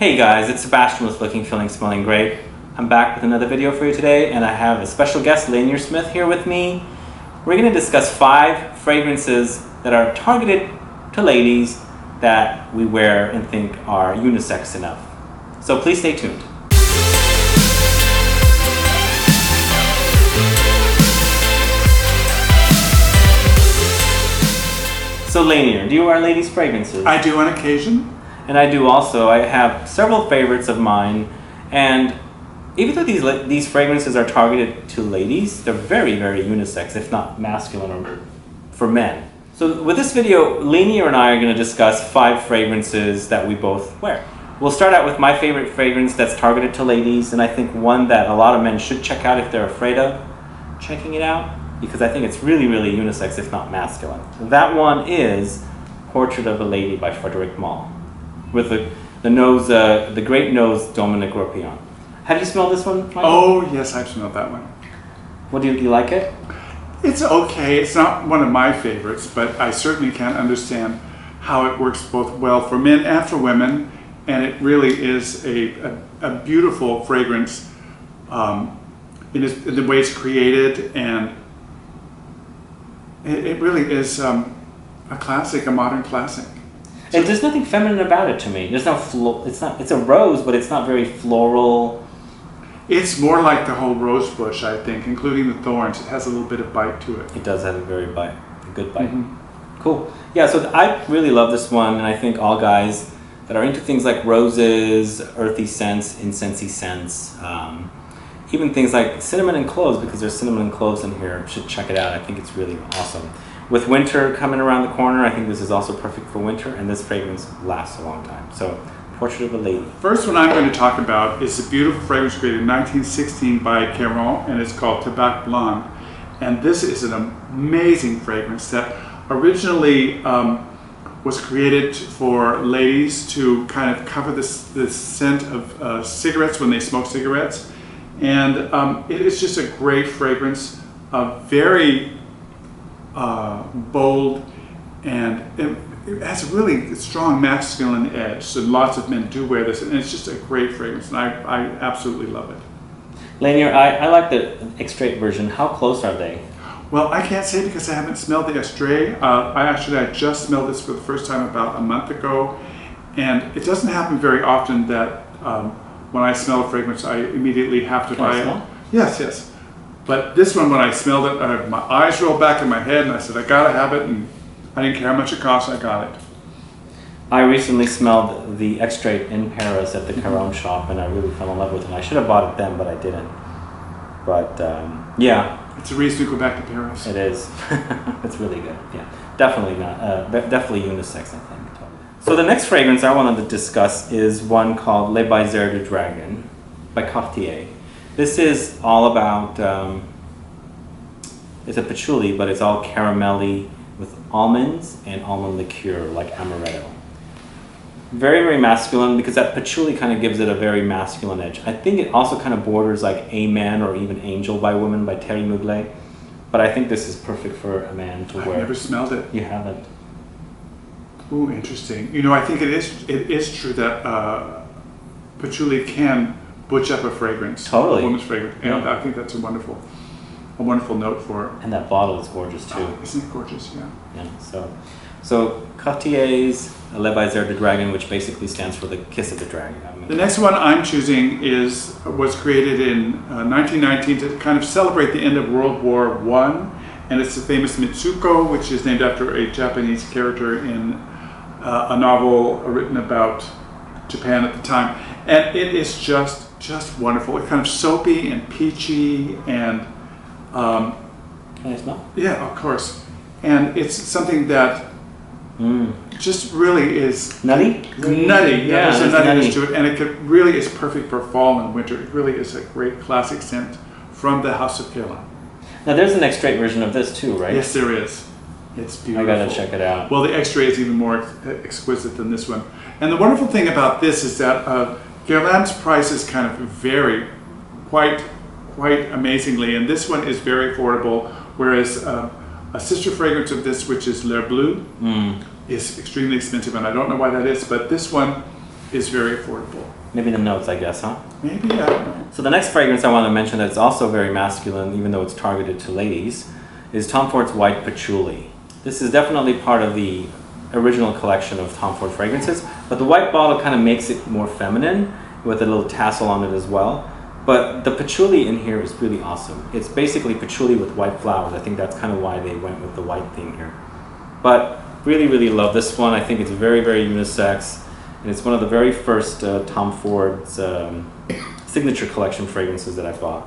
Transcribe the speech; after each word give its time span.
Hey 0.00 0.16
guys, 0.16 0.48
it's 0.48 0.62
Sebastian 0.62 1.06
with 1.06 1.20
Looking, 1.20 1.44
Feeling, 1.44 1.68
Smelling 1.68 2.04
Great. 2.04 2.38
I'm 2.78 2.88
back 2.88 3.16
with 3.16 3.22
another 3.22 3.46
video 3.46 3.70
for 3.70 3.84
you 3.84 3.92
today, 3.92 4.32
and 4.32 4.42
I 4.42 4.50
have 4.54 4.80
a 4.80 4.86
special 4.86 5.22
guest, 5.22 5.50
Lanier 5.50 5.76
Smith, 5.76 6.10
here 6.10 6.26
with 6.26 6.46
me. 6.46 6.82
We're 7.44 7.58
going 7.58 7.70
to 7.70 7.78
discuss 7.78 8.10
five 8.16 8.78
fragrances 8.78 9.62
that 9.82 9.92
are 9.92 10.14
targeted 10.14 10.70
to 11.12 11.22
ladies 11.22 11.84
that 12.22 12.74
we 12.74 12.86
wear 12.86 13.30
and 13.30 13.46
think 13.46 13.76
are 13.86 14.14
unisex 14.14 14.74
enough. 14.74 15.06
So 15.62 15.78
please 15.78 15.98
stay 15.98 16.16
tuned. 16.16 16.40
So 25.28 25.42
Lanier, 25.42 25.86
do 25.86 25.94
you 25.94 26.06
wear 26.06 26.18
ladies' 26.22 26.48
fragrances? 26.48 27.04
I 27.04 27.20
do 27.20 27.38
on 27.38 27.52
occasion. 27.52 28.16
And 28.48 28.58
I 28.58 28.70
do 28.70 28.86
also. 28.86 29.28
I 29.28 29.38
have 29.38 29.88
several 29.88 30.28
favorites 30.28 30.68
of 30.68 30.78
mine, 30.78 31.28
and 31.70 32.14
even 32.76 32.94
though 32.94 33.04
these 33.04 33.22
these 33.48 33.68
fragrances 33.68 34.16
are 34.16 34.26
targeted 34.26 34.88
to 34.90 35.02
ladies, 35.02 35.64
they're 35.64 35.74
very 35.74 36.16
very 36.16 36.42
unisex, 36.42 36.96
if 36.96 37.10
not 37.10 37.40
masculine 37.40 37.90
or 37.90 38.20
for 38.72 38.88
men. 38.88 39.30
So 39.54 39.82
with 39.82 39.96
this 39.96 40.14
video, 40.14 40.60
Lanier 40.62 41.06
and 41.06 41.14
I 41.14 41.32
are 41.32 41.40
going 41.40 41.52
to 41.52 41.58
discuss 41.58 42.10
five 42.12 42.42
fragrances 42.44 43.28
that 43.28 43.46
we 43.46 43.54
both 43.54 44.00
wear. 44.00 44.24
We'll 44.58 44.70
start 44.70 44.94
out 44.94 45.04
with 45.04 45.18
my 45.18 45.36
favorite 45.38 45.70
fragrance 45.70 46.14
that's 46.14 46.34
targeted 46.36 46.74
to 46.74 46.84
ladies, 46.84 47.32
and 47.32 47.42
I 47.42 47.46
think 47.46 47.74
one 47.74 48.08
that 48.08 48.28
a 48.28 48.34
lot 48.34 48.56
of 48.56 48.62
men 48.62 48.78
should 48.78 49.02
check 49.02 49.24
out 49.24 49.38
if 49.38 49.50
they're 49.52 49.66
afraid 49.66 49.98
of 49.98 50.20
checking 50.80 51.14
it 51.14 51.22
out, 51.22 51.80
because 51.80 52.00
I 52.00 52.08
think 52.08 52.24
it's 52.24 52.42
really 52.42 52.66
really 52.66 52.92
unisex, 52.92 53.38
if 53.38 53.50
not 53.52 53.70
masculine. 53.70 54.22
That 54.48 54.74
one 54.74 55.08
is 55.08 55.64
Portrait 56.12 56.46
of 56.46 56.60
a 56.60 56.64
Lady 56.64 56.96
by 56.96 57.12
Frederic 57.12 57.58
Malle 57.58 57.90
with 58.52 58.70
the, 58.70 58.90
the 59.22 59.30
nose, 59.30 59.70
uh, 59.70 60.10
the 60.14 60.22
great 60.22 60.52
nose 60.52 60.86
Dominique 60.88 61.34
Ropion. 61.34 61.78
Have 62.24 62.38
you 62.38 62.44
smelled 62.44 62.72
this 62.72 62.86
one? 62.86 63.06
Michael? 63.08 63.22
Oh, 63.24 63.72
yes, 63.72 63.94
I've 63.94 64.08
smelled 64.08 64.34
that 64.34 64.50
one. 64.50 64.62
What 65.50 65.62
do 65.62 65.68
you, 65.68 65.74
do 65.74 65.82
you 65.82 65.90
like 65.90 66.12
it? 66.12 66.32
It's 67.02 67.22
okay. 67.22 67.80
It's 67.80 67.94
not 67.94 68.28
one 68.28 68.42
of 68.42 68.50
my 68.50 68.72
favorites, 68.72 69.26
but 69.26 69.58
I 69.60 69.70
certainly 69.70 70.12
can 70.12 70.34
understand 70.36 71.00
how 71.40 71.72
it 71.72 71.80
works 71.80 72.06
both 72.06 72.38
well 72.38 72.60
for 72.68 72.78
men 72.78 73.04
and 73.06 73.28
for 73.28 73.36
women. 73.36 73.90
And 74.26 74.44
it 74.44 74.60
really 74.60 75.02
is 75.02 75.44
a, 75.44 75.72
a, 75.80 76.02
a 76.20 76.34
beautiful 76.44 77.04
fragrance 77.04 77.72
um, 78.28 78.78
in, 79.34 79.42
its, 79.42 79.66
in 79.66 79.74
the 79.74 79.84
way 79.84 79.98
it's 79.98 80.12
created. 80.12 80.94
And 80.94 81.34
it, 83.24 83.46
it 83.46 83.60
really 83.60 83.90
is 83.90 84.20
um, 84.20 84.54
a 85.10 85.16
classic, 85.16 85.66
a 85.66 85.70
modern 85.70 86.02
classic. 86.02 86.46
And 87.12 87.26
there's 87.26 87.42
nothing 87.42 87.64
feminine 87.64 88.00
about 88.06 88.30
it 88.30 88.38
to 88.40 88.50
me. 88.50 88.68
There's 88.68 88.84
no 88.86 88.96
flo- 88.96 89.44
It's 89.46 89.60
not. 89.60 89.80
It's 89.80 89.90
a 89.90 89.96
rose, 89.96 90.42
but 90.42 90.54
it's 90.54 90.70
not 90.70 90.86
very 90.86 91.04
floral. 91.04 92.06
It's 92.88 93.18
more 93.18 93.40
like 93.42 93.66
the 93.66 93.74
whole 93.74 93.94
rose 93.94 94.30
bush, 94.34 94.62
I 94.64 94.76
think, 94.82 95.06
including 95.06 95.48
the 95.48 95.54
thorns. 95.62 96.00
It 96.00 96.06
has 96.06 96.26
a 96.26 96.30
little 96.30 96.48
bit 96.48 96.60
of 96.60 96.72
bite 96.72 97.00
to 97.02 97.20
it. 97.20 97.36
It 97.36 97.44
does 97.44 97.62
have 97.62 97.74
a 97.76 97.80
very 97.80 98.06
bite, 98.06 98.34
a 98.62 98.70
good 98.74 98.92
bite. 98.92 99.12
Mhm. 99.12 99.36
Cool. 99.80 100.12
Yeah. 100.34 100.46
So 100.46 100.68
I 100.74 101.00
really 101.08 101.30
love 101.30 101.50
this 101.52 101.70
one, 101.70 101.94
and 101.94 102.06
I 102.06 102.16
think 102.16 102.38
all 102.38 102.58
guys 102.60 103.10
that 103.46 103.56
are 103.56 103.64
into 103.64 103.80
things 103.80 104.04
like 104.04 104.24
roses, 104.24 105.20
earthy 105.36 105.66
scents, 105.66 106.14
incensey 106.16 106.68
scents, 106.68 107.36
um, 107.42 107.90
even 108.52 108.72
things 108.74 108.92
like 108.92 109.22
cinnamon 109.22 109.54
and 109.56 109.66
cloves, 109.68 109.98
because 110.04 110.20
there's 110.20 110.36
cinnamon 110.38 110.62
and 110.62 110.72
cloves 110.72 111.02
in 111.04 111.18
here, 111.20 111.44
should 111.48 111.66
check 111.68 111.90
it 111.90 111.96
out. 111.98 112.12
I 112.12 112.18
think 112.18 112.38
it's 112.38 112.56
really 112.56 112.78
awesome. 112.98 113.28
With 113.70 113.86
winter 113.86 114.34
coming 114.34 114.58
around 114.58 114.88
the 114.88 114.92
corner, 114.94 115.24
I 115.24 115.30
think 115.30 115.46
this 115.46 115.60
is 115.60 115.70
also 115.70 115.96
perfect 115.96 116.26
for 116.30 116.40
winter, 116.40 116.74
and 116.74 116.90
this 116.90 117.06
fragrance 117.06 117.46
lasts 117.62 118.00
a 118.00 118.02
long 118.02 118.24
time. 118.26 118.52
So, 118.52 118.84
Portrait 119.16 119.46
of 119.46 119.54
a 119.54 119.58
Lady. 119.58 119.84
First 120.00 120.26
one 120.26 120.36
I'm 120.36 120.48
going 120.50 120.68
to 120.68 120.76
talk 120.76 120.98
about 120.98 121.40
is 121.40 121.64
a 121.64 121.70
beautiful 121.70 122.00
fragrance 122.00 122.36
created 122.36 122.62
in 122.62 122.66
1916 122.66 123.60
by 123.60 123.94
Caron, 123.94 124.50
and 124.50 124.60
it's 124.60 124.72
called 124.72 125.04
Tabac 125.04 125.44
Blond. 125.44 125.88
And 126.40 126.60
this 126.62 126.82
is 126.82 127.04
an 127.04 127.12
amazing 127.12 128.18
fragrance 128.20 128.68
that 128.72 128.96
originally 129.30 130.24
um, 130.24 130.66
was 131.22 131.40
created 131.40 131.94
for 131.94 132.58
ladies 132.64 133.28
to 133.34 133.66
kind 133.66 133.96
of 133.96 134.04
cover 134.04 134.32
this, 134.32 134.64
this 134.68 134.96
scent 134.96 135.42
of 135.44 135.80
uh, 135.80 136.02
cigarettes 136.02 136.58
when 136.58 136.70
they 136.70 136.80
smoke 136.80 137.06
cigarettes. 137.06 137.70
And 138.20 138.72
um, 138.74 139.04
it 139.08 139.20
is 139.20 139.38
just 139.38 139.58
a 139.58 139.68
great 139.76 140.08
fragrance, 140.08 140.80
uh, 141.12 141.38
very 141.40 142.19
uh, 143.14 143.62
bold, 143.72 144.44
and 145.04 145.40
it, 145.58 145.76
it 146.06 146.22
has 146.22 146.50
a 146.50 146.54
really 146.54 146.94
strong 146.94 147.40
masculine 147.40 148.14
edge. 148.14 148.42
So 148.42 148.60
lots 148.60 148.98
of 148.98 149.08
men 149.08 149.28
do 149.28 149.46
wear 149.46 149.64
this, 149.64 149.82
and 149.82 149.96
it's 149.96 150.10
just 150.10 150.28
a 150.28 150.34
great 150.34 150.72
fragrance, 150.72 151.08
and 151.08 151.18
I, 151.18 151.42
I 151.42 151.60
absolutely 151.80 152.26
love 152.26 152.50
it. 152.50 152.58
Lanier, 153.40 153.72
I, 153.72 153.96
I 153.96 154.08
like 154.08 154.30
the 154.30 154.58
extrait 154.78 155.18
version. 155.18 155.48
How 155.48 155.68
close 155.68 156.04
are 156.04 156.14
they? 156.14 156.40
Well, 156.90 157.08
I 157.08 157.22
can't 157.22 157.46
say 157.46 157.64
because 157.64 157.88
I 157.88 157.94
haven't 157.94 158.16
smelled 158.16 158.48
the 158.48 158.58
extrait. 158.58 159.22
Uh, 159.22 159.52
I 159.54 159.66
actually 159.66 159.98
I 159.98 160.10
just 160.12 160.46
smelled 160.46 160.68
this 160.68 160.84
for 160.84 160.92
the 160.92 161.00
first 161.00 161.26
time 161.26 161.48
about 161.48 161.76
a 161.76 161.80
month 161.80 162.10
ago, 162.10 162.58
and 163.16 163.56
it 163.56 163.64
doesn't 163.64 163.90
happen 163.90 164.18
very 164.18 164.42
often 164.42 164.86
that 164.88 165.24
um, 165.42 165.70
when 166.12 166.24
I 166.24 166.32
smell 166.32 166.64
a 166.66 166.68
fragrance, 166.68 167.04
I 167.04 167.18
immediately 167.18 167.84
have 167.84 168.08
to 168.08 168.16
Can 168.16 168.24
buy 168.24 168.40
it. 168.40 168.62
Yes, 168.92 169.20
yes. 169.20 169.49
But 170.06 170.34
this 170.34 170.56
one, 170.56 170.70
when 170.70 170.80
I 170.80 170.90
smelled 170.90 171.26
it, 171.26 171.42
uh, 171.42 171.66
my 171.68 171.78
eyes 171.80 172.20
rolled 172.20 172.40
back 172.40 172.62
in 172.62 172.68
my 172.68 172.80
head, 172.80 173.02
and 173.06 173.12
I 173.12 173.18
said, 173.20 173.36
I 173.36 173.46
gotta 173.46 173.72
have 173.72 173.92
it, 173.92 174.02
and 174.02 174.28
I 174.74 174.82
didn't 174.82 174.98
care 174.98 175.08
how 175.12 175.16
much 175.18 175.32
it 175.32 175.40
cost, 175.40 175.68
I 175.68 175.76
got 175.80 176.12
it. 176.14 176.20
I 177.30 177.42
recently 177.42 177.86
smelled 177.86 178.58
the 178.58 178.80
extrait 178.80 179.30
in 179.30 179.50
Paris 179.52 179.94
at 179.94 180.06
the 180.08 180.20
Caron 180.20 180.52
shop, 180.52 180.90
and 180.90 181.00
I 181.00 181.06
really 181.06 181.30
fell 181.34 181.52
in 181.52 181.58
love 181.58 181.72
with 181.72 181.82
it. 181.82 181.86
And 181.86 181.94
I 181.94 182.00
should 182.00 182.16
have 182.16 182.26
bought 182.26 182.52
it 182.52 182.56
then, 182.58 182.76
but 182.76 182.88
I 182.88 183.00
didn't. 183.00 183.28
But 184.26 184.60
um, 184.60 185.14
yeah, 185.16 185.58
It's 185.78 185.92
a 185.92 185.94
reason 185.94 186.24
to 186.26 186.32
go 186.32 186.36
back 186.38 186.56
to 186.60 186.66
Paris. 186.72 187.06
it 187.06 187.16
is. 187.16 187.48
it's 188.24 188.36
really 188.38 188.60
good. 188.60 188.76
Yeah, 188.92 189.08
definitely 189.36 189.76
not. 189.78 190.00
Uh, 190.00 190.28
definitely 190.28 190.82
unisex, 190.82 191.32
I 191.34 191.38
think. 191.38 191.68
Totally. 191.74 191.90
So 192.20 192.34
the 192.34 192.42
next 192.42 192.64
fragrance 192.64 193.04
I 193.04 193.14
wanted 193.14 193.40
to 193.42 193.48
discuss 193.48 194.10
is 194.10 194.42
one 194.42 194.74
called 194.76 195.12
Le 195.12 195.22
Baiser 195.24 195.70
du 195.70 195.84
Dragon 195.84 196.48
by 196.94 197.08
Cartier. 197.08 197.68
This 198.16 198.38
is 198.38 198.78
all 198.82 199.12
about. 199.12 199.58
Um, 199.60 200.08
it's 201.66 201.78
a 201.78 201.82
patchouli, 201.82 202.36
but 202.36 202.48
it's 202.48 202.60
all 202.60 202.82
caramelly 202.82 203.68
with 203.98 204.16
almonds 204.32 204.96
and 205.06 205.22
almond 205.22 205.58
liqueur, 205.58 206.06
like 206.06 206.32
amaretto. 206.32 206.84
Very, 208.12 208.42
very 208.42 208.58
masculine 208.58 209.16
because 209.16 209.36
that 209.36 209.54
patchouli 209.54 209.94
kind 209.94 210.12
of 210.12 210.20
gives 210.20 210.40
it 210.40 210.48
a 210.48 210.54
very 210.54 210.82
masculine 210.82 211.40
edge. 211.40 211.60
I 211.66 211.72
think 211.72 212.00
it 212.00 212.12
also 212.12 212.40
kind 212.40 212.52
of 212.52 212.64
borders 212.64 213.02
like 213.02 213.32
Amen 213.32 213.82
or 213.82 213.94
even 213.94 214.20
Angel 214.22 214.58
by 214.58 214.74
Women 214.74 215.06
by 215.06 215.16
Thierry 215.16 215.42
Mugler. 215.42 215.88
But 216.50 216.60
I 216.60 216.72
think 216.72 216.88
this 216.88 217.08
is 217.08 217.14
perfect 217.14 217.54
for 217.56 217.84
a 217.84 217.94
man 217.94 218.26
to 218.28 218.38
wear. 218.38 218.48
I've 218.48 218.56
never 218.58 218.74
smelled 218.74 219.12
it. 219.12 219.32
You 219.32 219.44
haven't. 219.44 219.86
Ooh, 221.32 221.52
interesting. 221.52 222.12
You 222.12 222.22
know, 222.22 222.32
I 222.32 222.44
think 222.44 222.60
it 222.62 222.70
is 222.70 223.04
it 223.08 223.30
is 223.30 223.54
true 223.54 223.72
that 223.74 224.04
uh, 224.04 224.64
patchouli 225.38 225.84
can 225.84 226.36
butch 226.70 226.90
up 226.90 227.04
a 227.04 227.10
fragrance, 227.10 227.68
Totally. 227.68 228.00
a 228.00 228.04
woman's 228.04 228.22
fragrance, 228.22 228.54
and 228.62 228.84
Yeah. 228.84 228.92
I 228.96 229.00
think 229.02 229.16
that's 229.16 229.34
a 229.34 229.38
wonderful, 229.40 229.76
a 230.58 230.62
wonderful 230.62 230.96
note 230.96 231.20
for 231.22 231.46
it. 231.46 231.50
And 231.62 231.72
that 231.72 231.90
bottle 231.90 232.20
is 232.20 232.28
gorgeous 232.28 232.64
too. 232.64 232.78
Oh, 232.78 233.02
isn't 233.02 233.22
it 233.24 233.32
gorgeous? 233.32 233.72
Yeah. 233.76 233.82
Yeah. 234.16 234.38
So, 234.38 234.70
so 235.22 235.66
Cartier's 235.76 236.74
Le 236.94 237.14
Baiser 237.14 237.46
de 237.46 237.54
Dragon, 237.54 237.92
which 237.92 238.08
basically 238.08 238.46
stands 238.46 238.76
for 238.76 238.86
the 238.86 238.96
kiss 239.14 239.32
of 239.32 239.38
the 239.38 239.44
dragon. 239.46 239.80
I 239.86 239.96
mean, 239.96 240.08
The 240.08 240.14
next 240.16 240.38
one 240.38 240.54
I'm 240.54 240.82
choosing 240.84 241.42
is 241.42 241.94
was 242.06 242.34
created 242.36 242.80
in 242.80 243.14
uh, 243.30 243.44
1919 243.44 244.18
to 244.20 244.36
kind 244.38 244.56
of 244.58 244.64
celebrate 244.64 245.12
the 245.12 245.20
end 245.20 245.36
of 245.36 245.50
World 245.50 245.82
War 245.82 246.16
One, 246.18 246.70
and 247.10 247.20
it's 247.20 247.34
the 247.34 247.42
famous 247.42 247.76
Mitsouko, 247.78 248.48
which 248.50 248.70
is 248.72 248.84
named 248.84 249.02
after 249.02 249.34
a 249.36 249.50
Japanese 249.50 250.08
character 250.10 250.58
in 250.64 250.94
uh, 251.62 251.88
a 251.90 251.96
novel 251.98 252.58
written 252.60 252.96
about 252.96 253.44
Japan 254.08 254.44
at 254.44 254.54
the 254.54 254.62
time, 254.62 254.96
and 255.26 255.54
it 255.56 255.74
is 255.74 256.00
just 256.00 256.49
just 256.60 256.98
wonderful. 256.98 257.38
It's 257.38 257.48
kind 257.48 257.60
of 257.60 257.66
soapy 257.66 258.30
and 258.30 258.48
peachy, 258.50 259.36
and 259.46 259.80
um, 260.52 260.94
Can 261.56 261.72
I 261.72 261.76
smell? 261.76 262.04
yeah, 262.14 262.46
of 262.48 262.56
course, 262.56 263.04
and 263.42 263.76
it's 263.76 263.94
something 263.94 264.48
that 264.48 264.86
Mm. 265.58 265.92
just 266.18 266.54
really 266.54 266.96
is 266.96 267.44
Nutty? 267.44 267.82
nutty. 267.98 268.06
Yeah, 268.06 268.90
Yeah, 268.90 268.98
there's 268.98 269.12
a 269.12 269.16
nuttiness 269.18 269.24
nutty. 269.34 269.50
to 269.50 269.62
it, 269.64 269.72
and 269.72 269.86
it 269.86 269.98
could, 269.98 270.18
really 270.26 270.56
is 270.56 270.68
perfect 270.68 271.10
for 271.10 271.20
fall 271.20 271.60
and 271.60 271.74
winter. 271.74 272.00
It 272.00 272.08
really 272.14 272.32
is 272.32 272.54
a 272.54 272.62
great 272.62 272.98
classic 273.02 273.42
scent 273.42 273.76
from 274.10 274.40
the 274.40 274.54
House 274.54 274.80
of 274.80 274.86
Guerlain. 274.94 275.20
Now 275.84 275.96
there's 275.96 276.14
an 276.14 276.22
extrait 276.24 276.58
version 276.58 276.82
of 276.82 276.94
this 276.94 277.14
too, 277.14 277.34
right? 277.36 277.52
Yes, 277.54 277.74
there 277.74 277.92
is. 277.92 278.24
It's 278.78 278.96
beautiful. 278.96 279.30
I 279.30 279.36
gotta 279.36 279.54
check 279.54 279.74
it 279.74 279.82
out. 279.82 280.10
Well, 280.10 280.22
the 280.22 280.34
extrait 280.34 280.70
is 280.70 280.80
even 280.80 280.94
more 280.94 281.18
ex- 281.18 281.30
exquisite 281.64 282.16
than 282.16 282.30
this 282.30 282.48
one. 282.48 282.62
And 283.02 283.12
the 283.12 283.18
wonderful 283.18 283.46
thing 283.46 283.68
about 283.68 284.00
this 284.00 284.24
is 284.24 284.38
that 284.38 284.66
uh, 284.66 284.96
Guerlain's 285.26 285.72
prices 285.72 286.28
kind 286.28 286.46
of 286.46 286.58
vary 286.68 287.26
quite, 287.88 288.20
quite 288.74 289.10
amazingly, 289.12 289.76
and 289.76 289.88
this 289.88 290.08
one 290.08 290.26
is 290.26 290.38
very 290.38 290.74
affordable. 290.74 291.30
Whereas 291.56 292.04
uh, 292.04 292.30
a 292.74 292.80
sister 292.80 293.10
fragrance 293.10 293.50
of 293.50 293.64
this, 293.64 293.88
which 293.88 294.08
is 294.08 294.24
L'Heure 294.24 294.48
Bleue, 294.48 294.84
Mm. 295.02 295.42
is 295.68 295.98
extremely 295.98 296.36
expensive, 296.36 296.74
and 296.74 296.86
I 296.86 296.92
don't 296.92 297.08
know 297.08 297.16
why 297.16 297.30
that 297.30 297.46
is. 297.46 297.64
But 297.64 297.88
this 297.90 298.12
one 298.12 298.42
is 298.92 299.08
very 299.08 299.36
affordable. 299.36 299.84
Maybe 300.14 300.30
the 300.32 300.38
notes, 300.38 300.68
I 300.68 300.76
guess, 300.76 301.02
huh? 301.02 301.16
Maybe 301.42 301.70
I 301.72 301.86
don't 301.86 302.06
know. 302.06 302.26
So 302.32 302.42
the 302.42 302.50
next 302.50 302.70
fragrance 302.70 303.04
I 303.04 303.12
want 303.12 303.26
to 303.26 303.30
mention 303.30 303.58
that's 303.58 303.76
also 303.76 304.08
very 304.10 304.32
masculine, 304.32 304.94
even 304.98 305.10
though 305.12 305.22
it's 305.22 305.34
targeted 305.34 305.78
to 305.80 305.92
ladies, 305.92 306.50
is 306.92 307.06
Tom 307.06 307.30
Ford's 307.30 307.52
White 307.52 307.84
Patchouli. 307.84 308.50
This 308.82 309.00
is 309.02 309.12
definitely 309.12 309.54
part 309.58 309.82
of 309.82 309.94
the 309.94 310.26
original 310.72 311.12
collection 311.12 311.60
of 311.60 311.72
Tom 311.76 311.94
Ford 311.96 312.10
fragrances, 312.12 312.64
but 312.90 312.98
the 312.98 313.04
white 313.04 313.30
bottle 313.32 313.60
kind 313.60 313.72
of 313.72 313.80
makes 313.80 314.10
it 314.10 314.26
more 314.26 314.48
feminine 314.48 315.16
with 315.44 315.62
a 315.62 315.64
little 315.64 315.88
tassel 315.88 316.28
on 316.28 316.42
it 316.42 316.52
as 316.54 316.66
well. 316.66 317.08
But 317.46 317.84
the 317.84 317.92
patchouli 317.92 318.48
in 318.48 318.58
here 318.58 318.80
is 318.80 318.92
really 318.96 319.22
awesome. 319.22 319.70
It's 319.72 319.88
basically 319.88 320.34
patchouli 320.34 320.74
with 320.74 320.90
white 320.96 321.18
flowers. 321.20 321.54
I 321.54 321.60
think 321.60 321.76
that's 321.76 321.96
kind 321.96 322.12
of 322.12 322.20
why 322.20 322.40
they 322.40 322.56
went 322.56 322.80
with 322.82 322.96
the 322.96 323.02
white 323.02 323.26
theme 323.34 323.56
here. 323.56 323.72
But 324.42 324.80
really, 325.04 325.28
really 325.28 325.48
love 325.48 325.72
this 325.72 325.96
one. 325.96 326.12
I 326.14 326.22
think 326.22 326.40
it's 326.40 326.50
very, 326.50 326.80
very 326.80 327.06
unisex, 327.06 327.86
and 328.22 328.30
it's 328.30 328.44
one 328.44 328.54
of 328.54 328.60
the 328.60 328.66
very 328.66 328.92
first 328.92 329.44
uh, 329.44 329.64
Tom 329.66 329.96
Ford's 329.96 330.58
um, 330.58 331.10
signature 331.66 332.06
collection 332.06 332.46
fragrances 332.46 332.96
that 332.96 333.06
I 333.06 333.12
bought. 333.12 333.46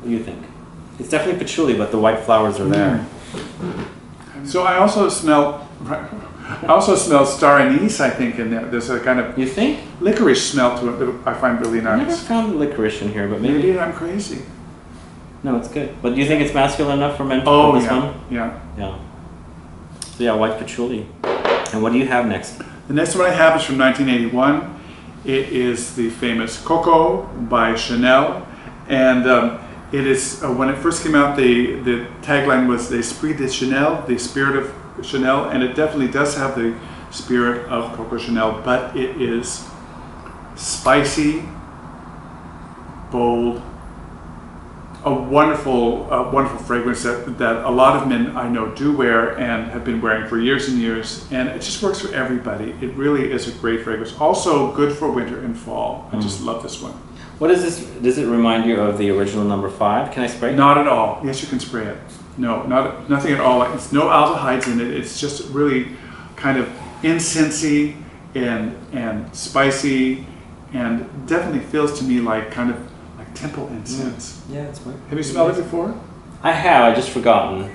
What 0.00 0.08
do 0.08 0.10
you 0.10 0.24
think? 0.24 0.44
It's 0.98 1.08
definitely 1.08 1.38
patchouli, 1.38 1.78
but 1.78 1.92
the 1.92 1.98
white 1.98 2.18
flowers 2.18 2.58
are 2.58 2.68
there. 2.68 3.06
So 4.44 4.64
I 4.64 4.78
also 4.78 5.08
smell, 5.08 5.68
I 6.44 6.66
also 6.66 6.96
smell 6.96 7.24
star 7.24 7.60
anise. 7.60 8.00
I 8.00 8.10
think 8.10 8.38
in 8.38 8.50
there. 8.50 8.64
There's 8.66 8.90
a 8.90 8.98
kind 9.00 9.20
of 9.20 9.38
You 9.38 9.46
think? 9.46 9.80
licorice 10.00 10.50
smell 10.50 10.78
to 10.80 10.88
it 10.88 10.98
that 10.98 11.26
I 11.26 11.34
find 11.34 11.60
really 11.60 11.80
I 11.80 11.96
never 11.96 12.12
found 12.12 12.56
licorice 12.58 13.00
in 13.02 13.12
here, 13.12 13.28
but 13.28 13.40
maybe. 13.40 13.54
Maybe 13.54 13.78
I'm 13.78 13.92
crazy. 13.92 14.42
No, 15.44 15.56
it's 15.56 15.68
good. 15.68 15.94
But 16.02 16.14
do 16.14 16.20
you 16.20 16.26
think 16.26 16.42
it's 16.42 16.54
masculine 16.54 16.98
enough 16.98 17.16
for 17.16 17.24
men 17.24 17.40
to 17.40 17.48
Oh 17.48 17.72
this 17.74 17.84
yeah, 17.84 17.98
one? 17.98 18.14
yeah. 18.30 18.60
Yeah. 18.78 18.98
So 20.16 20.24
yeah, 20.24 20.34
white 20.34 20.58
patchouli. 20.58 21.06
And 21.72 21.82
what 21.82 21.92
do 21.92 21.98
you 21.98 22.06
have 22.06 22.26
next? 22.26 22.58
The 22.88 22.94
next 22.94 23.16
one 23.16 23.26
I 23.26 23.30
have 23.34 23.56
is 23.60 23.64
from 23.64 23.78
1981. 23.78 24.80
It 25.24 25.48
is 25.52 25.94
the 25.94 26.10
famous 26.10 26.58
Coco 26.60 27.22
by 27.48 27.76
Chanel, 27.76 28.46
and 28.88 29.26
um, 29.30 29.58
it 29.92 30.04
is 30.06 30.42
uh, 30.42 30.52
when 30.52 30.68
it 30.68 30.76
first 30.78 31.02
came 31.04 31.14
out. 31.14 31.36
The 31.36 31.76
the 31.82 32.06
tagline 32.22 32.66
was 32.66 32.90
"L'esprit 32.90 33.34
de 33.36 33.48
Chanel," 33.48 34.04
the 34.06 34.18
spirit 34.18 34.56
of 34.56 34.72
Chanel, 35.02 35.50
and 35.50 35.62
it 35.62 35.74
definitely 35.74 36.08
does 36.08 36.36
have 36.36 36.56
the 36.56 36.78
spirit 37.10 37.68
of 37.68 37.94
Coco 37.96 38.18
Chanel, 38.18 38.60
but 38.64 38.96
it 38.96 39.20
is 39.20 39.68
spicy, 40.56 41.44
bold, 43.10 43.62
a 45.04 45.12
wonderful, 45.12 46.12
uh, 46.12 46.30
wonderful 46.30 46.58
fragrance 46.58 47.02
that, 47.02 47.36
that 47.38 47.64
a 47.64 47.70
lot 47.70 48.00
of 48.00 48.08
men 48.08 48.36
I 48.36 48.48
know 48.48 48.72
do 48.74 48.96
wear 48.96 49.36
and 49.38 49.70
have 49.72 49.84
been 49.84 50.00
wearing 50.00 50.28
for 50.28 50.38
years 50.38 50.68
and 50.68 50.78
years, 50.78 51.26
and 51.32 51.48
it 51.48 51.60
just 51.60 51.82
works 51.82 52.00
for 52.00 52.14
everybody. 52.14 52.70
It 52.80 52.94
really 52.94 53.32
is 53.32 53.48
a 53.48 53.58
great 53.58 53.82
fragrance. 53.82 54.16
Also 54.20 54.72
good 54.74 54.96
for 54.96 55.10
winter 55.10 55.40
and 55.40 55.58
fall. 55.58 56.08
I 56.12 56.20
just 56.20 56.40
love 56.42 56.62
this 56.62 56.80
one. 56.80 56.92
What 57.38 57.50
is 57.50 57.62
this? 57.62 57.84
Does 58.00 58.18
it 58.18 58.26
remind 58.26 58.66
you 58.66 58.80
of 58.80 58.98
the 58.98 59.10
original 59.10 59.44
number 59.44 59.68
five? 59.68 60.12
Can 60.12 60.22
I 60.22 60.28
spray? 60.28 60.52
It? 60.52 60.56
Not 60.56 60.78
at 60.78 60.86
all. 60.86 61.20
Yes, 61.24 61.42
you 61.42 61.48
can 61.48 61.58
spray 61.58 61.86
it. 61.86 61.98
No, 62.38 62.62
not 62.64 63.10
nothing 63.10 63.32
at 63.32 63.40
all. 63.40 63.62
It's 63.74 63.92
no 63.92 64.02
aldehydes 64.02 64.66
in 64.66 64.80
it. 64.80 64.88
It's 64.88 65.20
just 65.20 65.48
really 65.50 65.88
kind 66.36 66.58
of 66.58 66.68
incensey 67.02 67.96
and 68.34 68.74
and 68.92 69.34
spicy, 69.34 70.26
and 70.72 71.26
definitely 71.26 71.60
feels 71.60 71.98
to 71.98 72.04
me 72.04 72.20
like 72.20 72.50
kind 72.50 72.70
of 72.70 72.78
like 73.18 73.34
temple 73.34 73.68
incense. 73.68 74.42
Yeah, 74.50 74.62
it's 74.62 74.80
white. 74.80 74.96
Have 75.08 75.18
you 75.18 75.24
smelled 75.24 75.50
it 75.50 75.62
before? 75.62 75.94
I 76.42 76.52
have. 76.52 76.92
I 76.92 76.94
just 76.94 77.10
forgotten. 77.10 77.70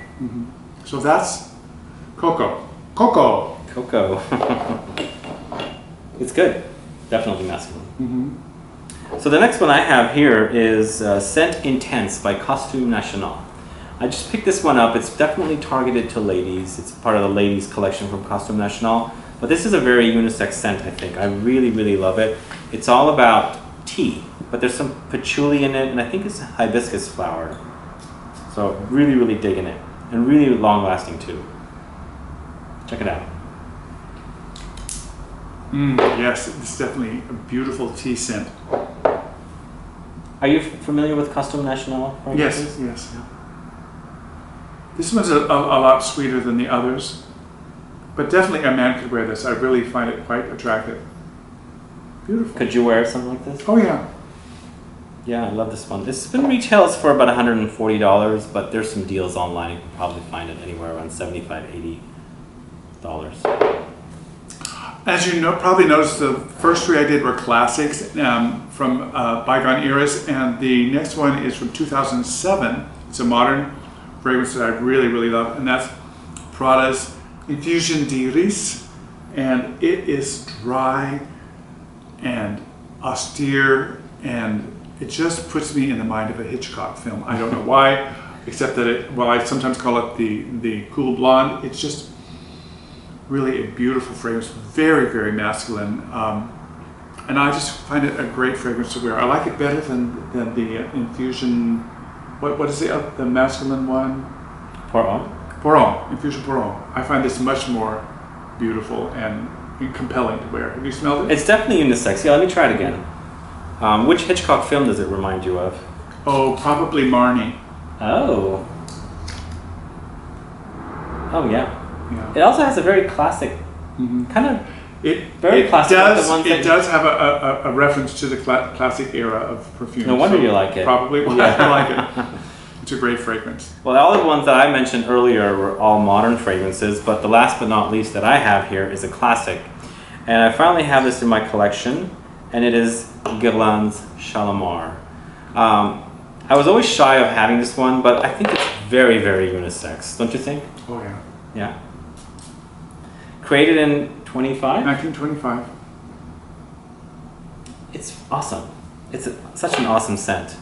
So 0.84 0.98
that's 1.00 1.54
Coco. 2.16 2.68
Coco. 2.94 3.56
Coco. 3.68 4.20
it's 6.20 6.32
good. 6.32 6.64
Definitely 7.10 7.46
masculine. 7.46 7.86
Mm-hmm. 8.00 9.18
So 9.18 9.30
the 9.30 9.40
next 9.40 9.60
one 9.60 9.70
I 9.70 9.80
have 9.80 10.14
here 10.14 10.46
is 10.46 11.00
uh, 11.00 11.18
Scent 11.20 11.64
Intense 11.64 12.20
by 12.20 12.34
Costume 12.34 12.90
National. 12.90 13.42
I 14.00 14.06
just 14.06 14.30
picked 14.30 14.44
this 14.44 14.62
one 14.62 14.76
up. 14.76 14.94
It's 14.94 15.16
definitely 15.16 15.56
targeted 15.56 16.10
to 16.10 16.20
ladies. 16.20 16.78
It's 16.78 16.92
part 16.92 17.16
of 17.16 17.22
the 17.22 17.28
ladies 17.28 17.72
collection 17.72 18.08
from 18.08 18.24
Costume 18.24 18.56
National. 18.56 19.10
But 19.40 19.48
this 19.48 19.66
is 19.66 19.72
a 19.72 19.80
very 19.80 20.06
unisex 20.06 20.52
scent, 20.52 20.82
I 20.82 20.90
think. 20.90 21.16
I 21.16 21.24
really, 21.24 21.70
really 21.70 21.96
love 21.96 22.18
it. 22.18 22.38
It's 22.70 22.88
all 22.88 23.12
about 23.12 23.58
tea, 23.86 24.22
but 24.50 24.60
there's 24.60 24.74
some 24.74 24.94
patchouli 25.10 25.64
in 25.64 25.74
it, 25.74 25.88
and 25.88 26.00
I 26.00 26.08
think 26.08 26.26
it's 26.26 26.40
hibiscus 26.40 27.08
flower. 27.08 27.58
So 28.54 28.72
really, 28.90 29.14
really 29.14 29.36
digging 29.36 29.66
it, 29.66 29.80
and 30.12 30.26
really 30.26 30.48
long 30.50 30.84
lasting 30.84 31.18
too. 31.18 31.44
Check 32.88 33.00
it 33.00 33.08
out. 33.08 33.22
Mm, 35.72 35.98
yes, 36.18 36.48
it's 36.48 36.78
definitely 36.78 37.22
a 37.28 37.32
beautiful 37.32 37.92
tea 37.92 38.16
scent. 38.16 38.48
Are 40.40 40.48
you 40.48 40.60
familiar 40.60 41.14
with 41.14 41.32
Costume 41.32 41.64
National? 41.64 42.18
Yes, 42.34 42.78
yes. 42.80 43.16
This 44.98 45.12
one's 45.12 45.30
a, 45.30 45.46
a, 45.46 45.46
a 45.46 45.78
lot 45.80 46.00
sweeter 46.00 46.40
than 46.40 46.58
the 46.58 46.66
others, 46.66 47.22
but 48.16 48.28
definitely 48.28 48.66
a 48.66 48.72
man 48.72 49.00
could 49.00 49.12
wear 49.12 49.24
this. 49.26 49.46
I 49.46 49.52
really 49.52 49.84
find 49.84 50.10
it 50.10 50.26
quite 50.26 50.44
attractive. 50.46 51.00
Beautiful. 52.26 52.58
Could 52.58 52.74
you 52.74 52.84
wear 52.84 53.06
something 53.06 53.30
like 53.30 53.44
this? 53.44 53.62
Oh 53.68 53.76
yeah. 53.76 54.08
Yeah, 55.24 55.46
I 55.46 55.50
love 55.50 55.70
this 55.70 55.88
one. 55.88 56.04
This 56.04 56.26
been 56.26 56.48
retails 56.48 56.96
for 56.96 57.12
about 57.12 57.28
$140, 57.28 58.52
but 58.52 58.72
there's 58.72 58.90
some 58.90 59.04
deals 59.04 59.36
online. 59.36 59.74
You 59.74 59.80
can 59.80 59.90
probably 59.90 60.22
find 60.22 60.50
it 60.50 60.58
anywhere 60.62 60.94
around 60.94 61.10
$75, 61.10 62.00
$80. 63.02 63.78
As 65.06 65.32
you 65.32 65.40
know, 65.40 65.54
probably 65.56 65.86
noticed, 65.86 66.18
the 66.18 66.34
first 66.34 66.86
three 66.86 66.98
I 66.98 67.04
did 67.04 67.22
were 67.22 67.36
classics 67.36 68.16
um, 68.16 68.68
from 68.70 69.14
uh, 69.14 69.44
bygone 69.44 69.84
eras, 69.84 70.26
and 70.28 70.58
the 70.58 70.90
next 70.90 71.16
one 71.16 71.44
is 71.44 71.54
from 71.54 71.72
2007. 71.72 72.88
It's 73.08 73.20
a 73.20 73.24
modern 73.24 73.76
fragrance 74.22 74.54
that 74.54 74.62
I 74.62 74.76
really, 74.78 75.08
really 75.08 75.30
love, 75.30 75.56
and 75.56 75.66
that's 75.66 75.92
Prada's 76.52 77.14
Infusion 77.48 78.06
d'Iris, 78.06 78.86
and 79.36 79.82
it 79.82 80.08
is 80.08 80.46
dry 80.62 81.20
and 82.20 82.60
austere, 83.02 84.02
and 84.22 84.74
it 85.00 85.06
just 85.06 85.48
puts 85.50 85.74
me 85.74 85.90
in 85.90 85.98
the 85.98 86.04
mind 86.04 86.30
of 86.30 86.40
a 86.40 86.44
Hitchcock 86.44 86.98
film. 86.98 87.22
I 87.24 87.38
don't 87.38 87.52
know 87.52 87.62
why, 87.62 88.14
except 88.46 88.76
that 88.76 88.86
it. 88.86 89.12
Well, 89.12 89.28
I 89.28 89.44
sometimes 89.44 89.78
call 89.78 89.98
it 89.98 90.16
the 90.18 90.42
the 90.60 90.86
cool 90.90 91.14
blonde. 91.14 91.64
It's 91.64 91.80
just 91.80 92.10
really 93.28 93.64
a 93.64 93.70
beautiful 93.70 94.14
fragrance, 94.14 94.48
very, 94.48 95.10
very 95.10 95.32
masculine. 95.32 96.00
Um, 96.12 96.54
and 97.28 97.38
I 97.38 97.50
just 97.52 97.78
find 97.82 98.06
it 98.06 98.18
a 98.18 98.24
great 98.24 98.56
fragrance 98.56 98.94
to 98.94 99.00
wear. 99.00 99.18
I 99.18 99.24
like 99.24 99.46
it 99.46 99.58
better 99.58 99.80
than, 99.82 100.32
than 100.32 100.54
the 100.54 100.84
infusion. 100.96 101.84
What, 102.40 102.58
what 102.58 102.68
is 102.68 102.78
the, 102.80 102.94
uh, 102.94 103.16
the 103.16 103.24
masculine 103.26 103.86
one? 103.86 104.22
Pour 104.90 105.02
Homme. 105.02 105.34
Poron, 105.60 106.10
infusion 106.12 106.42
Pour 106.42 106.56
Homme. 106.60 106.82
I 106.94 107.02
find 107.02 107.24
this 107.24 107.40
much 107.40 107.68
more 107.68 108.06
beautiful 108.58 109.08
and 109.14 109.48
compelling 109.94 110.38
to 110.40 110.46
wear. 110.48 110.70
Have 110.70 110.84
you 110.84 110.92
smelled 110.92 111.30
it? 111.30 111.34
It's 111.34 111.46
definitely 111.46 111.84
unisex. 111.84 112.24
Yeah, 112.24 112.32
let 112.32 112.46
me 112.46 112.52
try 112.52 112.68
it 112.70 112.74
again. 112.74 113.04
Um, 113.80 114.06
which 114.06 114.22
Hitchcock 114.22 114.68
film 114.68 114.86
does 114.86 114.98
it 114.98 115.06
remind 115.08 115.44
you 115.44 115.58
of? 115.58 115.80
Oh, 116.26 116.56
probably 116.60 117.02
Marnie. 117.10 117.56
Oh. 118.00 118.66
Oh, 121.32 121.48
yeah. 121.50 121.74
Yeah. 122.12 122.32
It 122.36 122.40
also 122.40 122.62
has 122.64 122.78
a 122.78 122.82
very 122.82 123.08
classic, 123.08 123.52
Mhm. 123.98 124.28
kind 124.30 124.46
of, 124.46 124.66
It, 125.02 125.32
Very 125.34 125.60
it 125.62 125.68
classic, 125.70 125.96
like 125.96 126.16
does. 126.16 126.28
ones 126.28 126.46
it 126.46 126.62
does 126.64 126.88
have 126.88 127.04
a, 127.04 127.08
a, 127.66 127.70
a 127.70 127.72
reference 127.72 128.18
to 128.20 128.26
the 128.26 128.36
cla- 128.36 128.72
classic 128.76 129.14
era 129.14 129.38
of 129.38 129.72
perfume. 129.78 130.06
no 130.08 130.16
wonder 130.16 130.36
so 130.38 130.42
you 130.42 130.50
like 130.50 130.76
it. 130.76 130.84
Probably 130.84 131.24
why 131.24 131.36
Yeah. 131.36 131.56
I 131.56 131.68
like 131.68 131.90
it. 132.34 132.40
It's 132.82 132.92
a 132.92 132.98
great 132.98 133.20
fragrance. 133.20 133.74
Well, 133.84 133.96
all 133.96 134.16
the 134.18 134.24
ones 134.24 134.46
that 134.46 134.54
I 134.54 134.72
mentioned 134.72 135.04
earlier 135.08 135.56
were 135.56 135.78
all 135.78 136.00
modern 136.00 136.36
fragrances, 136.36 137.00
but 137.00 137.20
the 137.22 137.28
last 137.28 137.60
but 137.60 137.68
not 137.68 137.92
least 137.92 138.14
that 138.14 138.24
I 138.24 138.38
have 138.38 138.68
here 138.70 138.90
is 138.90 139.04
a 139.04 139.08
classic. 139.08 139.60
And 140.26 140.42
I 140.42 140.50
finally 140.52 140.84
have 140.84 141.04
this 141.04 141.20
in 141.22 141.28
my 141.28 141.46
collection, 141.48 142.10
and 142.52 142.64
it 142.64 142.74
is 142.74 143.12
Guerlain's 143.40 144.04
Shalimar. 144.18 144.96
Um, 145.54 146.02
I 146.48 146.56
was 146.56 146.66
always 146.66 146.86
shy 146.88 147.16
of 147.16 147.28
having 147.28 147.58
this 147.58 147.76
one, 147.76 148.00
but 148.02 148.24
I 148.24 148.32
think 148.32 148.50
it's 148.52 148.66
very, 148.88 149.18
very 149.18 149.48
unisex, 149.50 150.16
don't 150.18 150.32
you 150.32 150.38
think? 150.40 150.64
Oh 150.88 151.00
yeah. 151.02 151.20
Yeah. 151.54 151.78
Created 153.42 153.76
in 153.78 154.17
25? 154.32 154.84
1925. 154.84 155.66
It's 157.94 158.20
awesome. 158.30 158.68
It's 159.12 159.26
a, 159.26 159.56
such 159.56 159.78
an 159.78 159.86
awesome 159.86 160.16
scent. 160.16 160.56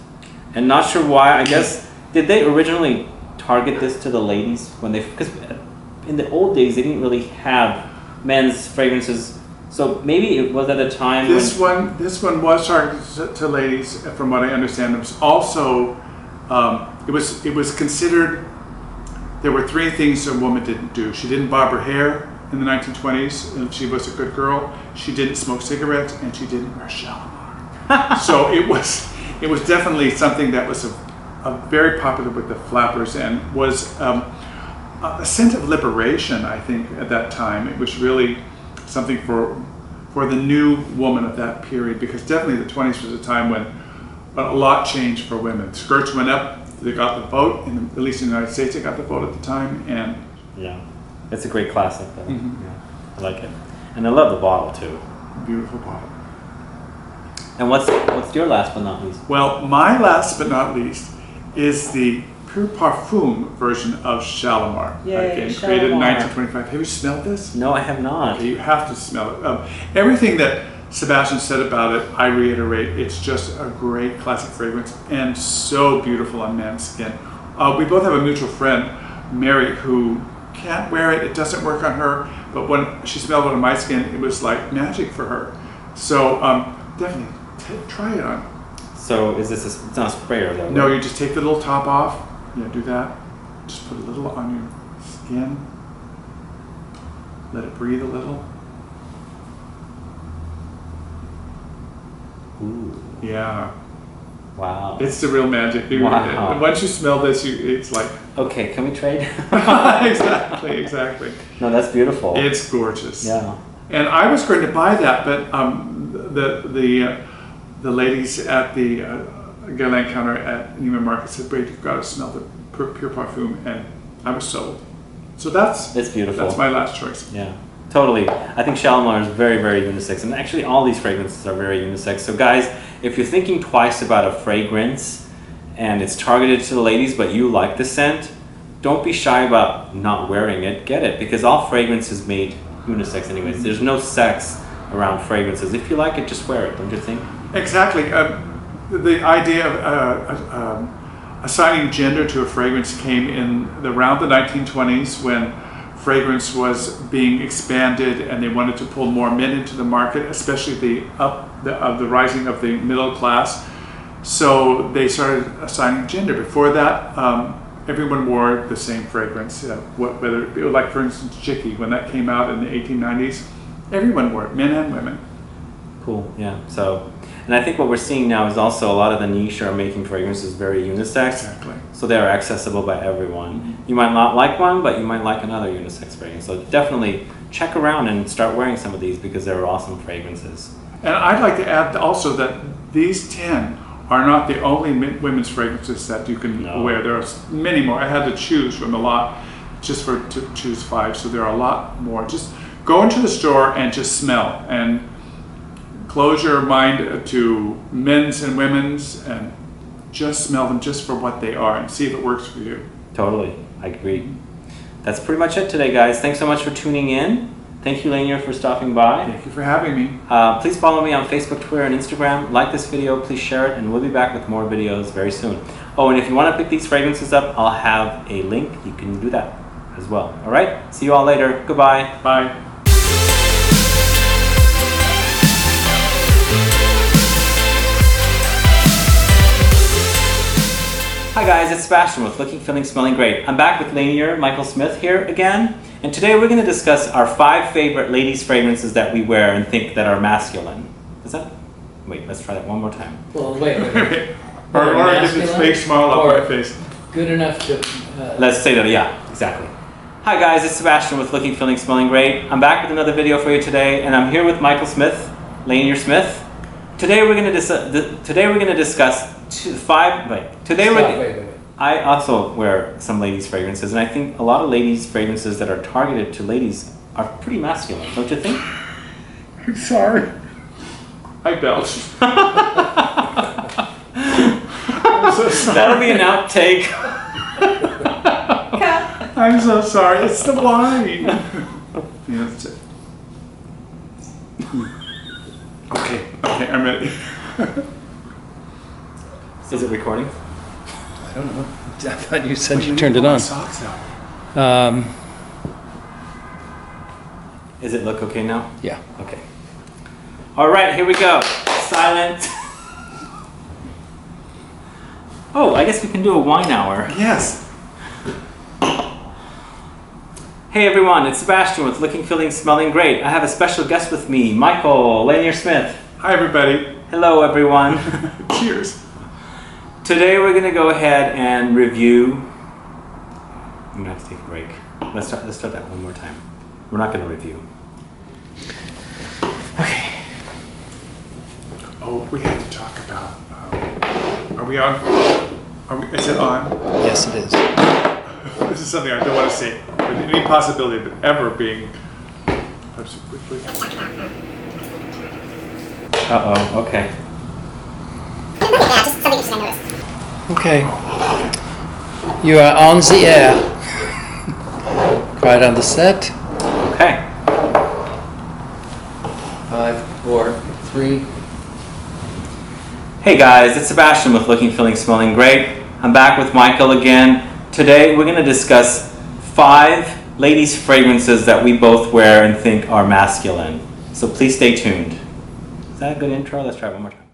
And 0.54 0.68
not 0.68 0.88
sure 0.88 1.04
why, 1.06 1.38
I 1.40 1.44
guess, 1.44 1.90
did 2.12 2.28
they 2.28 2.44
originally 2.44 3.08
target 3.38 3.80
this 3.80 4.00
to 4.04 4.10
the 4.10 4.20
ladies 4.20 4.70
when 4.80 4.92
they, 4.92 5.00
because 5.00 5.30
in 6.06 6.16
the 6.16 6.28
old 6.30 6.54
days 6.54 6.76
they 6.76 6.82
didn't 6.82 7.00
really 7.00 7.24
have 7.24 7.90
men's 8.24 8.66
fragrances. 8.68 9.38
So 9.70 10.00
maybe 10.04 10.38
it 10.38 10.54
was 10.54 10.68
at 10.70 10.78
a 10.78 10.88
time 10.88 11.28
This 11.28 11.58
one, 11.58 11.96
this 11.98 12.22
one 12.22 12.40
was 12.40 12.66
targeted 12.66 13.02
to- 13.16 13.34
to 13.34 13.48
ladies, 13.48 14.06
from 14.16 14.30
what 14.30 14.44
I 14.44 14.48
understand. 14.52 14.94
It 14.94 14.98
was 15.00 15.18
also, 15.20 15.96
um, 16.48 16.86
it 17.06 17.10
was 17.10 17.44
it 17.44 17.54
was 17.54 17.74
considered. 17.74 18.44
There 19.42 19.52
were 19.52 19.66
three 19.68 19.90
things 19.90 20.26
a 20.28 20.32
woman 20.38 20.64
didn't 20.64 20.94
do. 20.94 21.12
She 21.12 21.28
didn't 21.28 21.48
bob 21.50 21.72
her 21.72 21.80
hair. 21.80 22.28
In 22.52 22.60
the 22.60 22.66
1920s, 22.66 23.56
and 23.56 23.72
she 23.72 23.86
was 23.86 24.12
a 24.12 24.16
good 24.16 24.34
girl. 24.34 24.76
She 24.94 25.14
didn't 25.14 25.36
smoke 25.36 25.62
cigarettes, 25.62 26.14
and 26.22 26.34
she 26.34 26.46
didn't 26.46 26.76
wear 26.76 26.88
Shalimar. 26.88 28.18
so 28.20 28.52
it 28.52 28.68
was 28.68 29.12
it 29.40 29.48
was 29.48 29.66
definitely 29.66 30.10
something 30.10 30.50
that 30.52 30.68
was 30.68 30.84
a, 30.84 30.88
a 31.44 31.66
very 31.68 32.00
popular 32.00 32.30
with 32.30 32.48
the 32.48 32.54
flappers 32.54 33.16
and 33.16 33.54
was 33.54 33.98
um, 34.00 34.22
a 35.02 35.24
sense 35.24 35.54
of 35.54 35.68
liberation. 35.68 36.44
I 36.44 36.58
think 36.58 36.90
at 36.92 37.08
that 37.10 37.30
time 37.30 37.68
it 37.68 37.78
was 37.78 37.98
really 37.98 38.38
something 38.86 39.18
for 39.22 39.60
for 40.12 40.26
the 40.26 40.36
new 40.36 40.76
woman 40.96 41.24
of 41.24 41.36
that 41.36 41.62
period 41.62 42.00
because 42.00 42.22
definitely 42.22 42.56
the 42.56 42.70
20s 42.70 43.02
was 43.02 43.12
a 43.12 43.22
time 43.22 43.50
when 43.50 43.66
a 44.36 44.54
lot 44.54 44.86
changed 44.86 45.24
for 45.24 45.36
women. 45.36 45.74
Skirts 45.74 46.14
went 46.14 46.30
up. 46.30 46.66
They 46.80 46.92
got 46.92 47.20
the 47.20 47.26
vote, 47.26 47.66
in, 47.66 47.90
at 47.90 47.98
least 47.98 48.22
in 48.22 48.28
the 48.28 48.34
United 48.34 48.52
States, 48.52 48.74
they 48.74 48.82
got 48.82 48.96
the 48.96 49.02
vote 49.02 49.28
at 49.28 49.34
the 49.34 49.44
time, 49.44 49.84
and 49.88 50.16
Yeah, 50.56 50.80
it's 51.30 51.44
a 51.44 51.48
great 51.48 51.70
classic 51.72 52.06
though. 52.16 52.32
Mhm. 52.32 52.54
Yeah, 52.62 53.18
I 53.18 53.20
like 53.20 53.42
it, 53.42 53.50
and 53.96 54.06
I 54.06 54.10
love 54.10 54.30
the 54.32 54.40
bottle 54.40 54.72
too. 54.72 54.98
beautiful 55.46 55.78
bottle. 55.80 56.08
And 57.58 57.70
what's 57.70 57.88
what's 57.88 58.34
your 58.34 58.46
last 58.46 58.74
but 58.74 58.82
not 58.82 59.04
least? 59.04 59.20
Well, 59.28 59.66
my 59.66 59.98
last 60.00 60.38
but 60.38 60.48
not 60.48 60.74
least 60.76 61.10
is 61.54 61.90
the 61.92 62.22
Pure 62.52 62.68
Parfum 62.68 63.50
version 63.56 63.94
of 64.04 64.22
Shalimar. 64.24 64.96
Yay, 65.04 65.32
Again, 65.32 65.54
created 65.54 65.90
in 65.90 65.98
1925. 65.98 66.68
Have 66.70 66.80
you 66.80 66.84
smelled 66.84 67.24
this? 67.24 67.54
No, 67.54 67.74
I 67.74 67.80
have 67.80 68.00
not. 68.00 68.40
You 68.40 68.56
have 68.56 68.88
to 68.88 68.94
smell 68.94 69.36
it. 69.36 69.44
Um, 69.46 69.58
everything 69.94 70.36
that 70.38 70.64
Sebastian 70.90 71.38
said 71.38 71.60
about 71.60 71.94
it, 71.94 72.08
I 72.16 72.26
reiterate. 72.26 72.98
It's 72.98 73.20
just 73.20 73.58
a 73.60 73.70
great 73.78 74.18
classic 74.20 74.50
fragrance 74.50 74.96
and 75.10 75.36
so 75.36 76.00
beautiful 76.00 76.40
on 76.42 76.56
man's 76.56 76.88
skin. 76.88 77.12
Uh, 77.58 77.74
we 77.78 77.84
both 77.84 78.02
have 78.04 78.14
a 78.14 78.22
mutual 78.22 78.48
friend, 78.48 78.90
Mary, 79.32 79.74
who 79.76 80.20
can't 80.56 80.90
wear 80.90 81.12
it. 81.12 81.24
It 81.24 81.34
doesn't 81.34 81.64
work 81.64 81.82
on 81.84 81.92
her. 81.98 82.28
But 82.52 82.68
when 82.68 83.04
she 83.04 83.18
smelled 83.18 83.46
it 83.46 83.52
on 83.52 83.60
my 83.60 83.76
skin, 83.76 84.00
it 84.14 84.20
was 84.20 84.42
like 84.42 84.72
magic 84.72 85.10
for 85.12 85.26
her. 85.26 85.56
So 85.94 86.42
um, 86.42 86.74
definitely 86.98 87.32
t- 87.58 87.74
try 87.88 88.14
it 88.14 88.20
on. 88.24 88.52
So 88.96 89.38
is 89.38 89.48
this 89.50 89.62
a, 89.64 89.88
it's 89.88 89.96
not 89.96 90.08
a 90.08 90.10
sprayer 90.10 90.54
though? 90.54 90.70
No, 90.70 90.86
you 90.88 91.00
just 91.00 91.16
take 91.16 91.34
the 91.34 91.40
little 91.40 91.60
top 91.60 91.86
off. 91.86 92.28
Yeah, 92.56 92.68
do 92.68 92.82
that. 92.82 93.16
Just 93.66 93.88
put 93.88 93.98
a 93.98 94.00
little 94.00 94.28
on 94.28 94.54
your 94.56 95.02
skin. 95.02 95.56
Let 97.52 97.64
it 97.64 97.74
breathe 97.76 98.02
a 98.02 98.06
little. 98.06 98.44
Ooh, 102.62 103.00
Yeah. 103.22 103.70
wow. 104.56 104.96
It's 105.00 105.20
the 105.20 105.28
real 105.28 105.46
magic. 105.46 105.90
You- 105.90 106.04
Wow. 106.04 106.58
Once 106.60 106.80
you 106.82 106.88
smell 106.88 107.18
this, 107.20 107.44
you 107.44 107.76
it's 107.76 107.92
like 107.92 108.10
okay, 108.38 108.72
can 108.74 108.88
we 108.90 108.96
trade? 108.96 109.22
exactly, 109.52 110.76
exactly. 110.78 111.32
no, 111.60 111.70
that's 111.70 111.92
beautiful. 111.92 112.34
It's 112.36 112.70
gorgeous. 112.70 113.24
yeah. 113.26 113.56
And 113.90 114.08
I 114.08 114.30
was 114.30 114.42
going 114.44 114.62
to 114.66 114.72
buy 114.72 114.96
that, 114.96 115.24
but 115.24 115.52
um, 115.54 116.10
the 116.12 116.62
the 116.66 117.02
uh, 117.04 117.20
the 117.82 117.90
ladies 117.90 118.46
at 118.46 118.74
the 118.74 119.02
uh, 119.04 119.18
Guerlain 119.66 120.12
counter 120.12 120.36
at 120.38 120.76
Neiman 120.76 121.02
Marcus 121.02 121.32
said, 121.32 121.50
"Wait, 121.52 121.68
you've 121.68 121.82
got 121.82 121.96
to 121.96 122.02
smell 122.02 122.30
the 122.30 122.42
pure, 122.74 122.88
pure 122.94 123.10
parfum," 123.10 123.64
and 123.64 123.84
I 124.24 124.32
was 124.32 124.48
sold. 124.48 124.80
So 125.36 125.50
that's 125.50 125.94
It's 125.94 126.08
beautiful. 126.08 126.44
that's 126.44 126.56
my 126.58 126.68
last 126.68 126.98
choice. 126.98 127.32
Yeah, 127.32 127.54
totally. 127.90 128.28
I 128.28 128.62
think 128.64 128.76
Shalimar 128.76 129.20
is 129.20 129.28
very, 129.28 129.58
very 129.58 129.82
unisex, 129.82 130.24
and 130.24 130.34
actually 130.34 130.64
all 130.64 130.84
these 130.84 130.98
fragrances 130.98 131.46
are 131.46 131.54
very 131.54 131.78
unisex. 131.80 132.20
So, 132.20 132.34
guys, 132.36 132.68
if 133.02 133.16
you're 133.16 133.26
thinking 133.26 133.60
twice 133.60 134.02
about 134.02 134.24
a 134.26 134.32
fragrance 134.32 135.25
and 135.76 136.02
it's 136.02 136.16
targeted 136.16 136.62
to 136.62 136.74
the 136.74 136.80
ladies, 136.80 137.16
but 137.16 137.34
you 137.34 137.48
like 137.48 137.76
the 137.76 137.84
scent, 137.84 138.30
don't 138.82 139.04
be 139.04 139.12
shy 139.12 139.42
about 139.42 139.94
not 139.94 140.28
wearing 140.28 140.64
it. 140.64 140.86
Get 140.86 141.02
it 141.02 141.18
because 141.18 141.44
all 141.44 141.68
fragrance 141.68 142.10
is 142.10 142.26
made 142.26 142.54
unisex, 142.86 143.28
anyways. 143.28 143.62
There's 143.62 143.82
no 143.82 143.98
sex 143.98 144.60
around 144.92 145.24
fragrances. 145.26 145.74
If 145.74 145.90
you 145.90 145.96
like 145.96 146.18
it, 146.18 146.28
just 146.28 146.48
wear 146.48 146.66
it. 146.66 146.76
Don't 146.76 146.90
you 146.90 146.98
think? 146.98 147.20
Exactly. 147.54 148.12
Um, 148.12 148.52
the, 148.90 149.22
idea 149.22 149.66
of 149.66 149.74
uh, 149.76 150.54
uh, 150.54 150.76
um, 150.78 151.40
assigning 151.42 151.90
gender 151.90 152.26
to 152.26 152.42
a 152.42 152.46
fragrance 152.46 153.00
came 153.00 153.28
in 153.28 153.68
around 153.84 154.20
the 154.20 154.26
1920s 154.26 155.22
when 155.24 155.52
fragrance 155.96 156.54
was 156.54 157.00
being 157.02 157.42
expanded 157.42 158.20
and 158.28 158.40
they 158.40 158.48
wanted 158.48 158.76
to 158.76 158.84
pull 158.86 159.10
more 159.10 159.30
men 159.30 159.58
into 159.58 159.74
the 159.74 159.84
market, 159.84 160.26
especially 160.26 160.74
the 160.74 161.06
up 161.18 161.64
the, 161.64 161.74
of 161.74 161.98
the 161.98 162.06
rising 162.06 162.46
of 162.46 162.60
the 162.60 162.76
middle 162.76 163.14
class. 163.16 163.68
So 164.26 164.90
they 164.92 165.06
started 165.06 165.46
assigning 165.62 166.08
gender. 166.08 166.34
Before 166.34 166.72
that, 166.72 167.16
um, 167.16 167.62
everyone 167.86 168.26
wore 168.26 168.66
the 168.66 168.74
same 168.74 169.04
fragrance. 169.04 169.62
Uh, 169.62 169.76
wh- 169.96 170.20
whether 170.20 170.42
it 170.42 170.52
be 170.52 170.62
like, 170.62 170.90
for 170.90 171.00
instance, 171.00 171.36
Jicky, 171.36 171.78
when 171.78 171.90
that 171.90 172.10
came 172.10 172.28
out 172.28 172.50
in 172.50 172.64
the 172.64 172.68
1890s, 172.68 173.46
everyone 173.92 174.32
wore 174.32 174.46
it, 174.46 174.56
men 174.56 174.72
and 174.74 174.92
women. 174.92 175.20
Cool. 176.04 176.28
Yeah. 176.36 176.58
So, 176.66 177.12
and 177.44 177.54
I 177.54 177.62
think 177.62 177.78
what 177.78 177.88
we're 177.88 177.96
seeing 177.96 178.26
now 178.26 178.48
is 178.48 178.58
also 178.58 178.90
a 178.90 178.96
lot 178.96 179.12
of 179.12 179.20
the 179.20 179.28
niche 179.28 179.62
are 179.62 179.72
making 179.72 180.04
fragrances 180.04 180.54
very 180.54 180.82
unisex. 180.82 181.28
Exactly. 181.28 181.74
So 181.92 182.08
they're 182.08 182.28
accessible 182.28 182.82
by 182.82 183.00
everyone. 183.00 183.78
You 183.86 183.94
might 183.94 184.12
not 184.12 184.34
like 184.34 184.58
one, 184.58 184.82
but 184.82 184.98
you 184.98 185.06
might 185.06 185.22
like 185.22 185.44
another 185.44 185.68
unisex 185.68 186.16
fragrance. 186.16 186.46
So 186.46 186.64
definitely 186.64 187.28
check 187.52 187.76
around 187.76 188.08
and 188.08 188.28
start 188.28 188.56
wearing 188.56 188.76
some 188.76 188.92
of 188.92 188.98
these 188.98 189.20
because 189.20 189.44
they're 189.44 189.64
awesome 189.64 190.00
fragrances. 190.00 190.74
And 191.04 191.14
I'd 191.14 191.40
like 191.40 191.56
to 191.58 191.68
add 191.68 191.94
also 191.94 192.32
that 192.38 192.60
these 192.92 193.32
10 193.32 193.85
are 194.10 194.24
not 194.26 194.46
the 194.46 194.60
only 194.62 194.92
women's 195.18 195.48
fragrances 195.48 196.06
that 196.08 196.28
you 196.28 196.36
can 196.36 196.62
No. 196.62 196.82
wear. 196.82 197.02
There 197.02 197.16
are 197.16 197.24
many 197.50 197.84
more. 197.84 197.98
I 197.98 198.08
had 198.08 198.24
to 198.26 198.36
choose 198.36 198.76
from 198.76 198.94
a 198.94 198.98
lot 198.98 199.34
just 199.82 200.04
for 200.04 200.20
to 200.30 200.48
choose 200.54 200.82
five, 200.82 201.16
so 201.16 201.28
there 201.28 201.42
are 201.44 201.52
a 201.52 201.56
lot 201.56 202.00
more. 202.02 202.24
Just 202.26 202.50
go 202.84 203.02
into 203.02 203.20
the 203.20 203.28
store 203.28 203.72
and 203.76 203.92
just 203.92 204.16
smell 204.20 204.64
and 204.68 205.00
close 206.08 206.42
your 206.44 206.62
mind 206.62 207.26
to 207.26 207.76
men's 207.92 208.42
and 208.42 208.56
women's 208.56 209.26
and 209.26 209.52
just 210.12 210.46
smell 210.46 210.66
them 210.68 210.80
just 210.80 211.04
for 211.04 211.14
what 211.14 211.40
they 211.40 211.54
are 211.54 211.76
and 211.76 211.90
see 211.90 212.06
if 212.06 212.12
it 212.14 212.24
works 212.24 212.46
for 212.46 212.60
you. 212.60 212.80
Totally, 213.12 213.54
I 213.82 213.88
agree. 213.88 214.28
That's 215.02 215.20
pretty 215.20 215.38
much 215.38 215.56
it 215.56 215.68
today, 215.68 215.92
guys. 215.92 216.20
Thanks 216.20 216.38
so 216.38 216.46
much 216.46 216.62
for 216.62 216.70
tuning 216.70 217.10
in. 217.10 217.54
Thank 217.86 218.04
you, 218.04 218.10
Lanier, 218.10 218.40
for 218.40 218.52
stopping 218.52 218.94
by. 218.94 219.24
Thank 219.26 219.46
you 219.46 219.52
for 219.52 219.62
having 219.62 219.94
me. 219.94 220.18
Uh, 220.28 220.60
please 220.60 220.76
follow 220.76 221.04
me 221.04 221.12
on 221.12 221.24
Facebook, 221.28 221.60
Twitter, 221.60 221.84
and 221.84 221.94
Instagram. 221.94 222.50
Like 222.50 222.72
this 222.72 222.90
video, 222.90 223.20
please 223.20 223.38
share 223.38 223.70
it, 223.70 223.78
and 223.78 223.92
we'll 223.92 224.02
be 224.02 224.08
back 224.08 224.34
with 224.34 224.48
more 224.48 224.64
videos 224.64 225.12
very 225.12 225.30
soon. 225.30 225.64
Oh, 225.96 226.08
and 226.08 226.18
if 226.18 226.28
you 226.28 226.34
want 226.34 226.52
to 226.52 226.60
pick 226.60 226.68
these 226.68 226.84
fragrances 226.84 227.32
up, 227.32 227.56
I'll 227.56 227.70
have 227.70 228.28
a 228.28 228.42
link. 228.42 228.72
You 228.84 228.92
can 228.94 229.20
do 229.20 229.30
that 229.30 229.56
as 229.96 230.08
well. 230.08 230.36
All 230.44 230.50
right? 230.50 230.92
See 230.92 231.06
you 231.06 231.14
all 231.14 231.24
later. 231.24 231.62
Goodbye. 231.64 232.18
Bye. 232.24 232.48
Hi 241.34 241.46
guys, 241.46 241.70
it's 241.70 241.84
Sebastian 241.84 242.24
with 242.24 242.38
Looking, 242.38 242.58
Feeling, 242.58 242.82
Smelling 242.82 243.14
Great. 243.14 243.46
I'm 243.46 243.58
back 243.58 243.78
with 243.78 243.92
Lanier 243.92 244.38
Michael 244.38 244.64
Smith 244.64 244.98
here 245.02 245.22
again, 245.26 245.78
and 246.02 246.12
today 246.12 246.34
we're 246.34 246.48
going 246.48 246.60
to 246.60 246.66
discuss 246.66 247.08
our 247.08 247.26
five 247.26 247.72
favorite 247.72 248.10
ladies' 248.10 248.42
fragrances 248.42 248.92
that 248.94 249.12
we 249.12 249.22
wear 249.22 249.54
and 249.54 249.66
think 249.66 249.94
that 249.94 250.06
are 250.06 250.20
masculine. 250.20 250.88
Is 251.24 251.32
that? 251.32 251.50
Wait, 252.06 252.26
let's 252.26 252.42
try 252.44 252.54
that 252.54 252.66
one 252.66 252.80
more 252.80 252.92
time. 252.92 253.18
Well, 253.34 253.54
wait, 253.54 253.80
wait, 253.80 253.94
wait. 253.94 254.36
or 254.74 254.94
or 254.94 255.10
get 255.12 255.22
this 255.22 255.36
Masculine 255.36 255.60
fake 255.60 255.76
smile 255.76 256.04
off 256.10 256.24
or- 256.24 256.38
my 256.38 256.46
face. 256.46 256.78
Good 257.12 257.30
enough 257.30 257.58
to. 257.66 257.78
Uh, 257.80 258.36
Let's 258.38 258.62
say 258.62 258.74
that, 258.74 258.86
yeah, 258.86 259.30
exactly. 259.30 259.66
Hi 260.24 260.38
guys, 260.40 260.64
it's 260.64 260.74
Sebastian 260.76 261.18
with 261.18 261.32
Looking, 261.32 261.54
Feeling, 261.54 261.76
Smelling 261.78 262.08
Great. 262.08 262.44
I'm 262.52 262.60
back 262.60 262.82
with 262.82 262.92
another 262.92 263.12
video 263.12 263.38
for 263.38 263.50
you 263.50 263.62
today, 263.62 264.02
and 264.02 264.14
I'm 264.14 264.30
here 264.30 264.44
with 264.44 264.60
Michael 264.60 264.86
Smith, 264.86 265.30
Lanier 265.66 265.96
Smith. 265.96 266.42
Today 266.98 267.22
we're 267.22 267.34
going 267.34 267.44
to 267.44 267.52
dis- 267.52 267.68
th- 267.68 268.22
today 268.24 268.48
we're 268.48 268.54
going 268.58 268.66
to 268.66 268.74
discuss 268.74 269.22
two, 269.50 269.74
five. 269.74 270.28
Wait, 270.30 270.46
today 270.64 270.84
stop, 270.88 270.96
we're. 270.96 271.18
wait, 271.18 271.36
wait, 271.36 271.46
wait. 271.46 271.55
I 271.78 272.00
also 272.00 272.52
wear 272.54 272.98
some 272.98 273.20
ladies' 273.20 273.46
fragrances, 273.46 273.92
and 273.92 274.00
I 274.00 274.06
think 274.06 274.38
a 274.38 274.42
lot 274.42 274.62
of 274.62 274.70
ladies' 274.70 275.10
fragrances 275.10 275.58
that 275.58 275.68
are 275.68 275.82
targeted 275.82 276.32
to 276.34 276.42
ladies 276.42 276.94
are 277.14 277.28
pretty 277.40 277.58
masculine, 277.58 278.08
don't 278.14 278.30
you 278.30 278.36
think? 278.36 278.60
I'm 279.66 279.76
sorry. 279.92 280.30
I 281.44 281.54
belched. 281.54 282.02
So. 285.36 285.72
That'll 285.74 286.00
be 286.00 286.10
an 286.10 286.18
outtake. 286.18 286.86
I'm 289.36 289.60
so 289.60 289.82
sorry. 289.82 290.24
It's 290.24 290.42
the 290.42 290.54
wine. 290.54 291.24
yeah, 291.24 291.38
that's 292.28 292.64
it. 292.64 292.78
Okay, 295.90 296.26
okay, 296.42 296.68
I'm 296.68 296.84
ready. 296.84 297.10
Is 299.70 299.82
it 299.82 299.90
recording? 299.90 300.28
I 301.36 301.40
don't 301.40 301.54
know. 301.54 301.62
I 302.10 302.14
thought 302.14 302.46
you 302.46 302.56
said 302.56 302.82
you 302.82 302.96
turned 302.96 303.16
it 303.16 303.24
on. 303.26 303.38
Socks 303.38 303.82
out. 303.82 304.56
Um, 304.56 305.04
Is 307.82 307.92
it 307.92 308.04
look 308.04 308.22
okay 308.22 308.42
now? 308.42 308.70
yeah. 308.82 309.02
Okay. 309.20 309.38
All 310.56 310.68
right, 310.68 310.94
here 310.94 311.04
we 311.04 311.12
go. 311.12 311.42
Silent. 311.42 312.42
Oh, 315.54 315.74
I 315.74 315.84
guess 315.84 316.02
we 316.02 316.10
can 316.10 316.22
do 316.22 316.32
a 316.32 316.38
wine 316.38 316.70
hour. 316.70 317.06
Yes. 317.18 317.64
Hey 320.70 320.86
everyone, 320.86 321.26
it's 321.26 321.38
Sebastian 321.38 321.84
with 321.84 322.00
Looking, 322.00 322.24
Feeling, 322.24 322.50
Smelling 322.50 322.92
Great. 322.92 323.22
I 323.22 323.28
have 323.30 323.42
a 323.42 323.48
special 323.48 323.86
guest 323.86 324.10
with 324.10 324.30
me, 324.30 324.54
Michael 324.54 325.24
Lanier 325.26 325.52
Smith. 325.52 325.96
Hi, 326.18 326.32
everybody. 326.32 326.96
Hello 327.10 327.42
everyone. 327.42 327.98
Cheers. 328.58 329.02
Today 330.06 330.38
we're 330.38 330.54
gonna 330.54 330.70
go 330.70 330.90
ahead 330.90 331.34
and 331.34 331.74
review. 331.74 332.34
I'm 333.90 334.04
gonna 334.04 334.14
have 334.14 334.22
to 334.22 334.28
take 334.28 334.38
a 334.38 334.42
break. 334.42 334.68
Let's 335.12 335.26
start. 335.26 335.44
Let's 335.44 335.58
start 335.58 335.72
that 335.72 335.90
one 335.90 336.00
more 336.00 336.12
time. 336.12 336.40
We're 336.92 336.98
not 336.98 337.12
gonna 337.12 337.26
review. 337.26 337.60
Okay. 339.80 340.22
Oh, 342.00 342.28
we 342.30 342.38
have 342.38 342.70
to 342.70 342.70
talk 342.70 342.96
about. 343.00 343.34
Um, 343.50 344.60
are 344.60 344.64
we 344.64 344.78
on? 344.78 344.94
Are 345.88 345.96
we, 345.98 346.06
is 346.16 346.28
it 346.28 346.36
on? 346.36 346.70
Yes, 347.02 347.26
it 347.26 347.34
is. 347.34 347.52
This 348.70 348.82
is 348.82 348.86
something 348.86 349.10
I 349.10 349.24
don't 349.24 349.34
want 349.34 349.50
to 349.50 349.56
say. 349.56 349.80
With 349.98 350.30
any 350.30 350.42
possibility 350.42 350.98
of 350.98 351.08
it 351.08 351.24
ever 351.24 351.50
being. 351.50 351.90
I'm 352.46 353.06
so 353.08 353.18
quickly. 353.28 353.58
Uh 356.30 356.54
oh. 356.54 356.84
Okay. 356.86 357.10
Yeah, 358.60 358.70
just 358.70 359.22
something 359.22 359.32
interesting 359.32 359.60
I 359.60 359.66
noticed. 359.66 359.85
Okay. 360.48 360.80
You 362.46 362.60
are 362.60 362.76
on 362.76 362.98
the 362.98 363.22
air. 363.26 363.72
Right 365.42 365.62
on 365.62 365.74
the 365.74 365.82
set. 365.82 366.30
Okay. 366.94 367.22
Five, 369.70 370.02
four, 370.24 370.52
three. 370.90 371.24
Hey 373.22 373.36
guys, 373.36 373.76
it's 373.76 373.88
Sebastian 373.88 374.32
with 374.32 374.48
Looking, 374.48 374.72
Feeling, 374.72 374.96
Smelling 374.96 375.34
Great. 375.34 375.82
I'm 376.00 376.12
back 376.12 376.38
with 376.38 376.52
Michael 376.54 377.00
again. 377.00 377.48
Today 377.70 378.16
we're 378.16 378.24
going 378.24 378.36
to 378.36 378.42
discuss 378.42 379.14
five 379.54 380.38
ladies' 380.38 380.80
fragrances 380.80 381.46
that 381.46 381.62
we 381.62 381.76
both 381.76 382.12
wear 382.12 382.44
and 382.44 382.56
think 382.56 382.88
are 382.88 383.06
masculine. 383.06 383.80
So 384.14 384.28
please 384.28 384.56
stay 384.56 384.74
tuned. 384.74 385.12
Is 385.92 386.00
that 386.00 386.16
a 386.16 386.20
good 386.20 386.30
intro? 386.30 386.62
Let's 386.62 386.76
try 386.76 386.88
one 386.88 387.02
more 387.02 387.10
time. 387.10 387.25